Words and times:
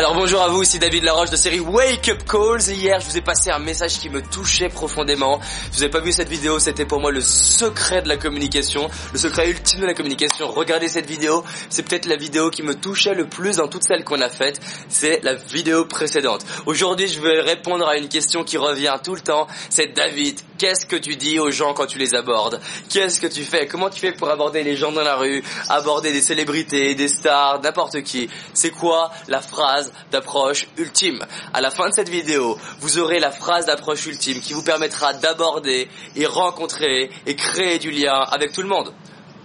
Alors 0.00 0.14
bonjour 0.14 0.40
à 0.40 0.48
vous, 0.48 0.62
ici 0.62 0.78
David 0.78 1.04
Laroche 1.04 1.28
de 1.28 1.36
série 1.36 1.60
Wake 1.60 2.08
Up 2.08 2.22
Calls. 2.26 2.74
Hier, 2.74 2.98
je 3.00 3.04
vous 3.04 3.18
ai 3.18 3.20
passé 3.20 3.50
un 3.50 3.58
message 3.58 3.98
qui 3.98 4.08
me 4.08 4.22
touchait 4.22 4.70
profondément. 4.70 5.42
Si 5.42 5.72
vous 5.72 5.80
n'avez 5.80 5.90
pas 5.90 6.00
vu 6.00 6.10
cette 6.10 6.30
vidéo, 6.30 6.58
c'était 6.58 6.86
pour 6.86 7.00
moi 7.00 7.12
le 7.12 7.20
secret 7.20 8.00
de 8.00 8.08
la 8.08 8.16
communication, 8.16 8.88
le 9.12 9.18
secret 9.18 9.50
ultime 9.50 9.82
de 9.82 9.86
la 9.86 9.92
communication. 9.92 10.48
Regardez 10.48 10.88
cette 10.88 11.04
vidéo, 11.04 11.44
c'est 11.68 11.82
peut-être 11.82 12.06
la 12.06 12.16
vidéo 12.16 12.48
qui 12.48 12.62
me 12.62 12.74
touchait 12.74 13.12
le 13.12 13.28
plus 13.28 13.56
dans 13.58 13.68
toutes 13.68 13.84
celles 13.84 14.04
qu'on 14.04 14.22
a 14.22 14.30
faites. 14.30 14.58
C'est 14.88 15.22
la 15.22 15.34
vidéo 15.34 15.84
précédente. 15.84 16.46
Aujourd'hui, 16.64 17.06
je 17.06 17.20
vais 17.20 17.42
répondre 17.42 17.86
à 17.86 17.98
une 17.98 18.08
question 18.08 18.42
qui 18.42 18.56
revient 18.56 18.96
tout 19.04 19.14
le 19.14 19.20
temps. 19.20 19.48
C'est 19.68 19.94
David, 19.94 20.40
qu'est-ce 20.60 20.84
que 20.84 20.96
tu 20.96 21.16
dis 21.16 21.38
aux 21.38 21.50
gens 21.50 21.72
quand 21.72 21.86
tu 21.86 21.96
les 21.96 22.14
abordes? 22.14 22.60
Qu'est-ce 22.90 23.18
que 23.18 23.26
tu 23.26 23.44
fais? 23.44 23.66
Comment 23.66 23.88
tu 23.88 23.98
fais 23.98 24.12
pour 24.12 24.28
aborder 24.28 24.62
les 24.62 24.76
gens 24.76 24.92
dans 24.92 25.02
la 25.02 25.16
rue, 25.16 25.42
aborder 25.70 26.12
des 26.12 26.20
célébrités, 26.20 26.94
des 26.94 27.08
stars, 27.08 27.62
n'importe 27.62 28.02
qui? 28.02 28.28
C'est 28.52 28.70
quoi 28.70 29.10
la 29.26 29.40
phrase 29.40 29.90
d'approche 30.10 30.68
ultime? 30.76 31.24
À 31.54 31.62
la 31.62 31.70
fin 31.70 31.88
de 31.88 31.94
cette 31.94 32.10
vidéo, 32.10 32.58
vous 32.80 32.98
aurez 32.98 33.20
la 33.20 33.30
phrase 33.30 33.64
d'approche 33.64 34.04
ultime 34.04 34.42
qui 34.42 34.52
vous 34.52 34.62
permettra 34.62 35.14
d'aborder 35.14 35.88
et 36.14 36.26
rencontrer 36.26 37.10
et 37.24 37.34
créer 37.34 37.78
du 37.78 37.90
lien 37.90 38.20
avec 38.30 38.52
tout 38.52 38.60
le 38.60 38.68
monde. 38.68 38.92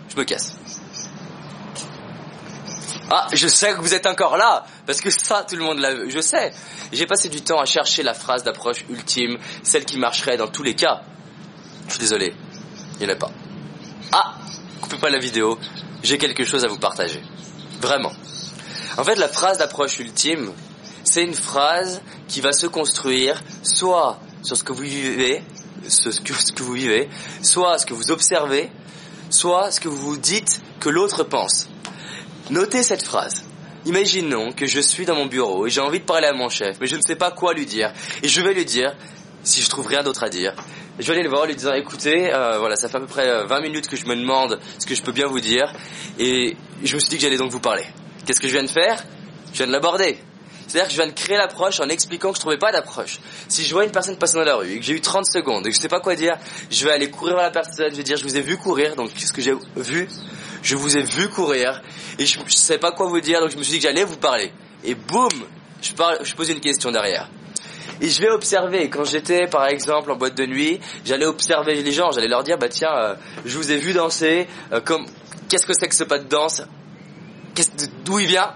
Je 0.09 0.17
me 0.17 0.25
casse. 0.25 0.57
Ah, 3.09 3.27
je 3.31 3.47
sais 3.47 3.73
que 3.73 3.79
vous 3.79 3.93
êtes 3.93 4.07
encore 4.07 4.35
là, 4.35 4.65
parce 4.85 4.99
que 4.99 5.11
ça, 5.11 5.45
tout 5.47 5.55
le 5.55 5.63
monde 5.63 5.77
l'a 5.79 5.93
vu, 5.93 6.11
je 6.11 6.19
sais. 6.19 6.51
J'ai 6.91 7.05
passé 7.05 7.29
du 7.29 7.41
temps 7.41 7.59
à 7.59 7.65
chercher 7.65 8.03
la 8.03 8.15
phrase 8.15 8.43
d'approche 8.43 8.83
ultime, 8.89 9.37
celle 9.63 9.85
qui 9.85 9.97
marcherait 9.97 10.37
dans 10.37 10.47
tous 10.47 10.63
les 10.63 10.75
cas. 10.75 11.03
Je 11.87 11.91
suis 11.91 11.99
désolé, 11.99 12.33
il 12.99 13.05
n'y 13.05 13.11
en 13.11 13.15
a 13.15 13.17
pas. 13.17 13.31
Ah, 14.11 14.35
coupez 14.81 14.97
pas 14.97 15.09
la 15.09 15.19
vidéo, 15.19 15.57
j'ai 16.03 16.17
quelque 16.17 16.43
chose 16.43 16.63
à 16.65 16.67
vous 16.67 16.79
partager. 16.79 17.21
Vraiment. 17.81 18.13
En 18.97 19.03
fait, 19.03 19.15
la 19.15 19.27
phrase 19.27 19.57
d'approche 19.57 19.99
ultime, 19.99 20.51
c'est 21.03 21.23
une 21.23 21.33
phrase 21.33 22.01
qui 22.27 22.41
va 22.41 22.51
se 22.51 22.67
construire 22.67 23.41
soit 23.63 24.19
sur 24.41 24.55
ce 24.55 24.63
que 24.63 24.73
vous 24.73 24.83
vivez, 24.83 25.43
ce 25.87 26.09
que, 26.21 26.33
ce 26.33 26.51
que 26.51 26.63
vous 26.63 26.73
vivez, 26.73 27.09
soit 27.41 27.77
ce 27.77 27.85
que 27.85 27.93
vous 27.93 28.11
observez, 28.11 28.71
soit 29.29 29.71
ce 29.71 29.79
que 29.79 29.87
vous 29.87 30.17
dites 30.17 30.61
que 30.79 30.89
l'autre 30.89 31.23
pense. 31.23 31.67
Notez 32.49 32.83
cette 32.83 33.03
phrase. 33.03 33.43
Imaginons 33.85 34.51
que 34.51 34.65
je 34.65 34.79
suis 34.79 35.05
dans 35.05 35.15
mon 35.15 35.27
bureau 35.27 35.67
et 35.67 35.69
j'ai 35.69 35.81
envie 35.81 35.99
de 35.99 36.05
parler 36.05 36.27
à 36.27 36.33
mon 36.33 36.49
chef, 36.49 36.77
mais 36.79 36.87
je 36.87 36.95
ne 36.95 37.01
sais 37.01 37.15
pas 37.15 37.31
quoi 37.31 37.53
lui 37.53 37.65
dire. 37.65 37.91
Et 38.23 38.27
je 38.27 38.41
vais 38.41 38.53
lui 38.53 38.65
dire, 38.65 38.95
si 39.43 39.61
je 39.61 39.69
trouve 39.69 39.87
rien 39.87 40.01
d'autre 40.01 40.23
à 40.23 40.29
dire, 40.29 40.55
je 40.99 41.05
vais 41.05 41.13
aller 41.13 41.23
le 41.23 41.29
voir 41.29 41.43
en 41.43 41.45
lui 41.45 41.55
disant, 41.55 41.73
écoutez, 41.73 42.33
euh, 42.33 42.57
voilà, 42.59 42.75
ça 42.75 42.87
fait 42.89 42.97
à 42.97 42.99
peu 42.99 43.07
près 43.07 43.45
20 43.45 43.61
minutes 43.61 43.87
que 43.87 43.95
je 43.95 44.05
me 44.05 44.15
demande 44.15 44.59
ce 44.79 44.85
que 44.85 44.95
je 44.95 45.01
peux 45.01 45.11
bien 45.11 45.27
vous 45.27 45.39
dire, 45.39 45.73
et 46.19 46.55
je 46.83 46.95
me 46.95 46.99
suis 46.99 47.09
dit 47.09 47.15
que 47.17 47.21
j'allais 47.21 47.37
donc 47.37 47.51
vous 47.51 47.59
parler. 47.59 47.85
Qu'est-ce 48.25 48.39
que 48.39 48.47
je 48.47 48.53
viens 48.53 48.63
de 48.63 48.69
faire? 48.69 49.03
Je 49.51 49.57
viens 49.57 49.67
de 49.67 49.71
l'aborder. 49.71 50.17
C'est-à-dire 50.67 50.87
que 50.87 50.93
je 50.93 50.97
viens 50.97 51.07
de 51.07 51.13
créer 51.13 51.37
l'approche 51.37 51.79
en 51.79 51.89
expliquant 51.89 52.31
que 52.31 52.35
je 52.35 52.41
trouvais 52.41 52.57
pas 52.57 52.71
d'approche. 52.71 53.19
Si 53.47 53.63
je 53.63 53.73
vois 53.73 53.85
une 53.85 53.91
personne 53.91 54.17
passer 54.17 54.35
dans 54.35 54.43
la 54.43 54.55
rue 54.55 54.73
et 54.73 54.79
que 54.79 54.85
j'ai 54.85 54.93
eu 54.93 55.01
30 55.01 55.25
secondes 55.25 55.65
et 55.65 55.69
que 55.69 55.75
je 55.75 55.81
sais 55.81 55.87
pas 55.87 55.99
quoi 55.99 56.15
dire, 56.15 56.37
je 56.71 56.85
vais 56.85 56.91
aller 56.91 57.09
courir 57.09 57.35
vers 57.35 57.43
la 57.43 57.51
personne, 57.51 57.91
je 57.91 57.95
vais 57.95 58.03
dire 58.03 58.17
je 58.17 58.23
vous 58.23 58.35
ai 58.35 58.41
vu 58.41 58.57
courir, 58.57 58.95
donc 58.95 59.13
qu'est-ce 59.13 59.33
que 59.33 59.41
j'ai 59.41 59.53
vu? 59.75 60.07
Je 60.63 60.75
vous 60.75 60.97
ai 60.97 61.03
vu 61.03 61.29
courir 61.29 61.81
et 62.17 62.25
je, 62.25 62.39
ne 62.39 62.49
sais 62.49 62.79
pas 62.79 62.91
quoi 62.91 63.07
vous 63.07 63.21
dire, 63.21 63.39
donc 63.39 63.51
je 63.51 63.57
me 63.57 63.63
suis 63.63 63.73
dit 63.73 63.77
que 63.77 63.83
j'allais 63.83 64.03
vous 64.03 64.17
parler. 64.17 64.51
Et 64.83 64.95
boum, 64.95 65.29
je, 65.81 65.93
parle, 65.93 66.17
je 66.23 66.33
pose 66.33 66.49
une 66.49 66.59
question 66.59 66.91
derrière. 66.91 67.29
Et 68.01 68.09
je 68.09 68.21
vais 68.21 68.29
observer. 68.29 68.89
Quand 68.89 69.05
j'étais, 69.05 69.47
par 69.47 69.67
exemple, 69.67 70.11
en 70.11 70.15
boîte 70.15 70.35
de 70.35 70.45
nuit, 70.45 70.79
j'allais 71.05 71.25
observer 71.25 71.81
les 71.81 71.91
gens. 71.91 72.11
J'allais 72.11 72.27
leur 72.27 72.43
dire, 72.43 72.57
bah 72.57 72.69
tiens, 72.69 72.93
euh, 72.93 73.15
je 73.45 73.57
vous 73.57 73.71
ai 73.71 73.77
vu 73.77 73.93
danser. 73.93 74.47
Euh, 74.71 74.81
comme, 74.81 75.05
qu'est-ce 75.49 75.65
que 75.65 75.73
c'est 75.73 75.87
que 75.87 75.95
ce 75.95 76.03
pas 76.03 76.19
de 76.19 76.27
danse? 76.27 76.61
D'où 78.03 78.19
il 78.19 78.27
vient? 78.27 78.53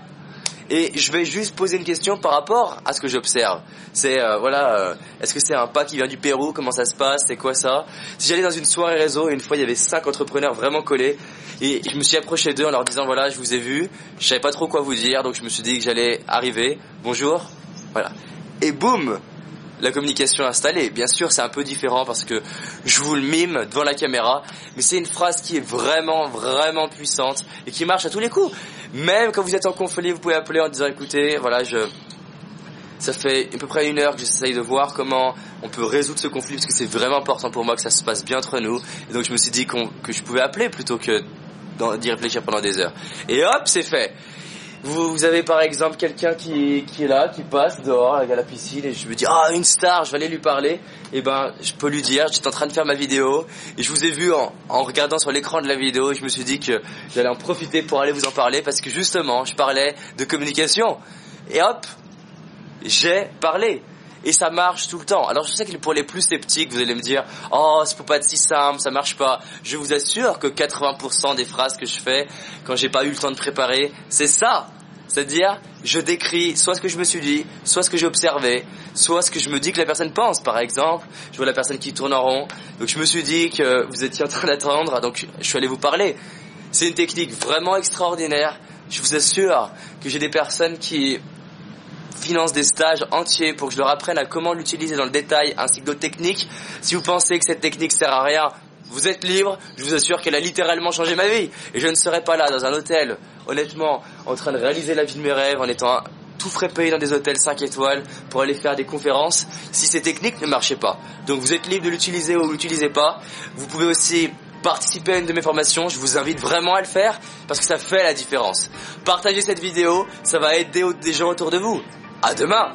Et 0.72 0.92
je 0.96 1.12
vais 1.12 1.26
juste 1.26 1.56
poser 1.56 1.78
une 1.78 1.84
question 1.84 2.18
par 2.18 2.32
rapport 2.32 2.78
à 2.86 2.94
ce 2.94 3.02
que 3.02 3.08
j'observe. 3.08 3.62
C'est 3.92 4.20
euh, 4.20 4.38
voilà, 4.38 4.96
est-ce 5.20 5.34
que 5.34 5.40
c'est 5.40 5.56
un 5.56 5.66
pas 5.66 5.84
qui 5.84 5.96
vient 5.96 6.06
du 6.06 6.18
Pérou? 6.18 6.54
Comment 6.54 6.72
ça 6.72 6.86
se 6.86 6.94
passe? 6.96 7.24
C'est 7.26 7.38
quoi 7.38 7.56
ça? 7.56 7.86
Si 8.20 8.30
j'allais 8.30 8.44
dans 8.44 8.52
une 8.52 8.66
soirée 8.66 9.00
réseau, 9.00 9.30
une 9.30 9.40
fois 9.40 9.58
il 9.58 9.62
y 9.62 9.64
avait 9.64 9.74
cinq 9.74 10.06
entrepreneurs 10.06 10.54
vraiment 10.54 10.84
collés, 10.84 11.18
et 11.60 11.82
je 11.90 11.98
me 11.98 12.04
suis 12.04 12.18
approché 12.18 12.54
d'eux 12.54 12.66
en 12.66 12.70
leur 12.70 12.84
disant 12.84 13.08
voilà, 13.08 13.30
je 13.30 13.38
vous 13.40 13.56
ai 13.56 13.58
vu, 13.58 13.90
je 14.20 14.28
savais 14.28 14.42
pas 14.42 14.52
trop 14.52 14.68
quoi 14.68 14.82
vous 14.82 14.94
dire, 14.94 15.24
donc 15.24 15.34
je 15.34 15.42
me 15.42 15.50
suis 15.50 15.64
dit 15.64 15.80
que 15.80 15.84
j'allais 15.84 16.22
arriver. 16.28 16.78
Bonjour, 17.02 17.50
voilà. 17.94 18.12
Et 18.62 18.72
boum, 18.72 19.20
la 19.82 19.92
communication 19.92 20.46
installée. 20.46 20.90
Bien 20.90 21.08
sûr, 21.08 21.32
c'est 21.32 21.42
un 21.42 21.50
peu 21.50 21.64
différent 21.64 22.06
parce 22.06 22.26
que 22.26 22.42
je 22.86 23.02
vous 23.02 23.16
le 23.16 23.22
mime 23.22 23.66
devant 23.70 23.84
la 23.84 23.94
caméra, 23.94 24.44
mais 24.76 24.82
c'est 24.82 24.98
une 24.98 25.06
phrase 25.06 25.42
qui 25.42 25.58
est 25.58 25.66
vraiment, 25.66 26.28
vraiment 26.28 26.88
puissante 26.88 27.46
et 27.66 27.72
qui 27.72 27.86
marche 27.86 28.06
à 28.06 28.10
tous 28.10 28.20
les 28.20 28.30
coups. 28.30 28.56
Même 28.94 29.32
quand 29.32 29.42
vous 29.42 29.56
êtes 29.56 29.66
en 29.66 29.74
conflit, 29.74 30.12
vous 30.12 30.20
pouvez 30.20 30.36
appeler 30.36 30.60
en 30.60 30.70
disant 30.70 30.88
écoutez, 30.88 31.38
voilà, 31.38 31.64
je, 31.64 31.88
ça 33.00 33.14
fait 33.14 33.50
à 33.54 33.58
peu 33.58 33.68
près 33.68 33.90
une 33.90 33.98
heure 34.00 34.14
que 34.14 34.20
j'essaye 34.20 34.54
de 34.54 34.62
voir 34.62 34.94
comment 34.94 35.34
on 35.64 35.70
peut 35.70 35.86
résoudre 35.86 36.20
ce 36.20 36.28
conflit 36.28 36.56
parce 36.56 36.66
que 36.66 36.74
c'est 36.74 36.90
vraiment 36.90 37.18
important 37.18 37.50
pour 37.50 37.64
moi 37.64 37.76
que 37.76 37.82
ça 37.82 37.90
se 37.90 38.04
passe 38.04 38.26
bien 38.26 38.38
entre 38.38 38.60
nous. 38.60 38.80
Et 39.10 39.14
donc 39.14 39.24
je 39.24 39.32
me 39.32 39.38
suis 39.38 39.52
dit 39.52 39.66
que 39.66 40.12
je 40.12 40.22
pouvais 40.22 40.42
appeler 40.42 40.70
plutôt 40.70 40.98
que 40.98 41.24
d'y 41.98 42.12
réfléchir 42.12 42.44
pendant 42.44 42.62
des 42.62 42.78
heures. 42.78 42.94
Et 43.28 43.44
hop, 43.44 43.62
c'est 43.66 43.84
fait. 43.84 44.14
Vous, 44.82 45.26
avez 45.26 45.44
par 45.44 45.60
exemple 45.62 45.98
quelqu'un 45.98 46.34
qui, 46.34 46.86
est 47.00 47.08
là, 47.08 47.28
qui 47.28 47.44
passe 47.44 47.82
dehors 47.82 48.16
à 48.16 48.26
la 48.26 48.44
piscine 48.44 48.86
et 48.86 48.94
je 48.94 49.10
me 49.10 49.16
dis 49.16 49.26
ah 49.28 49.50
une 49.54 49.66
star, 49.66 50.06
je 50.06 50.12
vais 50.12 50.18
aller 50.18 50.30
lui 50.30 50.40
parler. 50.40 50.80
Et 51.12 51.18
eh 51.18 51.22
ben 51.22 51.54
je 51.62 51.74
peux 51.74 51.90
lui 51.90 52.02
dire, 52.02 52.28
j'étais 52.32 52.48
en 52.48 52.52
train 52.52 52.68
de 52.68 52.72
faire 52.72 52.86
ma 52.86 52.94
vidéo 52.94 53.46
et 53.78 53.84
je 53.84 53.90
vous 53.90 54.06
ai 54.06 54.12
vu 54.12 54.32
en, 54.32 54.54
en 54.70 54.84
regardant 54.84 55.20
sur 55.20 55.32
l'écran 55.32 55.62
de 55.62 55.68
la 55.68 55.76
vidéo 55.76 56.12
et 56.12 56.16
je 56.16 56.24
me 56.24 56.30
suis 56.30 56.46
dit 56.46 56.60
que 56.60 56.82
j'allais 57.14 57.28
en 57.28 57.36
profiter 57.36 57.82
pour 57.82 58.00
aller 58.00 58.14
vous 58.14 58.26
en 58.26 58.32
parler 58.32 58.62
parce 58.62 58.80
que 58.80 58.90
justement 58.90 59.44
je 59.44 59.56
parlais 59.56 59.96
de 60.18 60.24
communication. 60.24 60.98
Et 61.52 61.62
hop, 61.62 61.86
j'ai 62.86 63.28
parlé. 63.42 63.82
Et 64.26 64.34
ça 64.34 64.50
marche 64.50 64.88
tout 64.88 65.00
le 65.00 65.06
temps. 65.06 65.28
Alors 65.28 65.46
je 65.46 65.54
sais 65.54 65.66
que 65.66 65.78
pour 65.78 65.94
les 65.94 66.04
plus 66.04 66.22
sceptiques, 66.22 66.72
vous 66.72 66.80
allez 66.80 66.96
me 66.96 67.02
dire 67.02 67.24
"Oh, 67.52 67.82
ça 67.86 67.96
peut 67.96 68.04
pas 68.04 68.18
être 68.18 68.30
si 68.30 68.38
simple, 68.38 68.80
ça 68.80 68.92
marche 68.92 69.16
pas." 69.16 69.40
Je 69.64 69.78
vous 69.78 69.94
assure 69.94 70.40
que 70.40 70.48
80% 70.48 71.36
des 71.36 71.46
phrases 71.46 71.78
que 71.78 71.86
je 71.86 72.00
fais 72.00 72.28
quand 72.66 72.76
j'ai 72.76 72.90
pas 72.90 73.06
eu 73.06 73.10
le 73.10 73.16
temps 73.16 73.32
de 73.32 73.38
préparer, 73.38 73.92
c'est 74.10 74.28
ça. 74.28 74.68
C'est-à-dire, 75.10 75.60
je 75.84 76.00
décris 76.00 76.56
soit 76.56 76.76
ce 76.76 76.82
que 76.82 76.88
je 76.88 76.98
me 76.98 77.04
suis 77.04 77.20
dit, 77.20 77.44
soit 77.64 77.82
ce 77.82 77.90
que 77.90 77.98
j'ai 77.98 78.06
observé, 78.06 78.64
soit 78.94 79.24
ce 79.24 79.32
que 79.32 79.40
je 79.40 79.50
me 79.50 79.60
dis 79.60 79.72
que 79.72 79.80
la 79.80 79.86
personne 79.86 80.14
pense. 80.14 80.40
Par 80.40 80.60
exemple, 80.60 81.08
je 81.32 81.38
vois 81.38 81.48
la 81.48 81.54
personne 81.54 81.80
qui 81.80 81.94
tourne 81.94 82.14
en 82.14 82.22
rond, 82.22 82.48
donc 82.80 82.88
je 82.88 83.00
me 83.00 83.06
suis 83.06 83.24
dit 83.24 83.50
que 83.50 83.88
vous 83.88 84.04
étiez 84.04 84.24
en 84.24 84.28
train 84.28 84.48
d'attendre, 84.48 85.02
donc 85.02 85.26
je 85.40 85.48
suis 85.48 85.58
allé 85.58 85.66
vous 85.66 85.80
parler. 85.80 86.16
C'est 86.72 86.88
une 86.88 86.94
technique 86.94 87.32
vraiment 87.32 87.76
extraordinaire. 87.76 88.60
Je 88.92 89.02
vous 89.02 89.16
assure 89.16 89.72
que 90.04 90.10
j'ai 90.10 90.20
des 90.20 90.30
personnes 90.30 90.78
qui 90.78 91.20
finance 92.20 92.54
des 92.54 92.64
stages 92.64 93.06
entiers 93.12 93.54
pour 93.54 93.70
que 93.70 93.74
je 93.74 93.80
leur 93.80 93.90
apprenne 93.90 94.18
à 94.18 94.26
comment 94.26 94.54
l'utiliser 94.54 94.96
dans 94.96 95.06
le 95.06 95.10
détail 95.10 95.54
ainsi 95.58 95.82
que 95.82 95.86
d'autres 95.86 96.00
techniques. 96.00 96.48
Si 96.82 96.96
vous 96.96 97.02
pensez 97.02 97.40
que 97.40 97.46
cette 97.46 97.62
technique 97.62 97.92
sert 97.92 98.12
à 98.12 98.24
rien, 98.24 98.50
vous 98.86 99.08
êtes 99.08 99.24
libre, 99.24 99.58
je 99.78 99.84
vous 99.84 99.94
assure 99.94 100.22
qu'elle 100.22 100.36
a 100.36 100.40
littéralement 100.40 100.92
changé 100.92 101.16
ma 101.16 101.28
vie. 101.28 101.50
Et 101.74 101.80
je 101.80 101.88
ne 101.88 101.96
serais 101.96 102.24
pas 102.24 102.38
là 102.38 102.50
dans 102.50 102.66
un 102.66 102.74
hôtel, 102.74 103.18
honnêtement, 103.48 104.04
en 104.26 104.36
train 104.36 104.52
de 104.52 104.58
réaliser 104.58 104.96
la 104.96 105.04
vie 105.04 105.16
de 105.16 105.22
mes 105.22 105.32
rêves 105.32 105.62
en 105.62 105.66
étant 105.66 106.02
tout 106.40 106.50
frais 106.50 106.70
payé 106.70 106.90
dans 106.90 106.98
des 106.98 107.14
hôtels 107.14 107.38
5 107.38 107.62
étoiles 107.62 108.04
pour 108.30 108.42
aller 108.42 108.54
faire 108.54 108.76
des 108.76 108.86
conférences 108.86 109.46
si 109.72 109.86
ces 109.86 110.02
techniques 110.02 110.42
ne 110.42 110.48
marchaient 110.48 110.78
pas. 110.78 110.98
Donc 111.28 111.42
vous 111.42 111.54
êtes 111.54 111.68
libre 111.68 111.86
de 111.86 111.90
l'utiliser 111.90 112.36
ou 112.36 112.50
l'utilisez 112.50 112.90
pas. 112.90 113.20
Vous 113.56 113.68
pouvez 113.68 113.86
aussi 113.86 114.30
participer 114.64 115.14
à 115.14 115.18
une 115.18 115.26
de 115.26 115.34
mes 115.34 115.42
formations, 115.42 115.90
je 115.90 116.00
vous 116.00 116.18
invite 116.18 116.40
vraiment 116.40 116.76
à 116.76 116.82
le 116.82 116.88
faire 116.88 117.20
parce 117.48 117.60
que 117.60 117.66
ça 117.66 117.78
fait 117.78 118.04
la 118.04 118.14
différence. 118.14 118.70
Partagez 119.06 119.42
cette 119.42 119.60
vidéo, 119.60 120.08
ça 120.24 120.40
va 120.40 120.56
aider 120.56 120.84
des 121.02 121.14
gens 121.14 121.30
autour 121.30 121.52
de 121.52 121.58
vous. 121.58 121.82
À 122.22 122.34
demain 122.34 122.74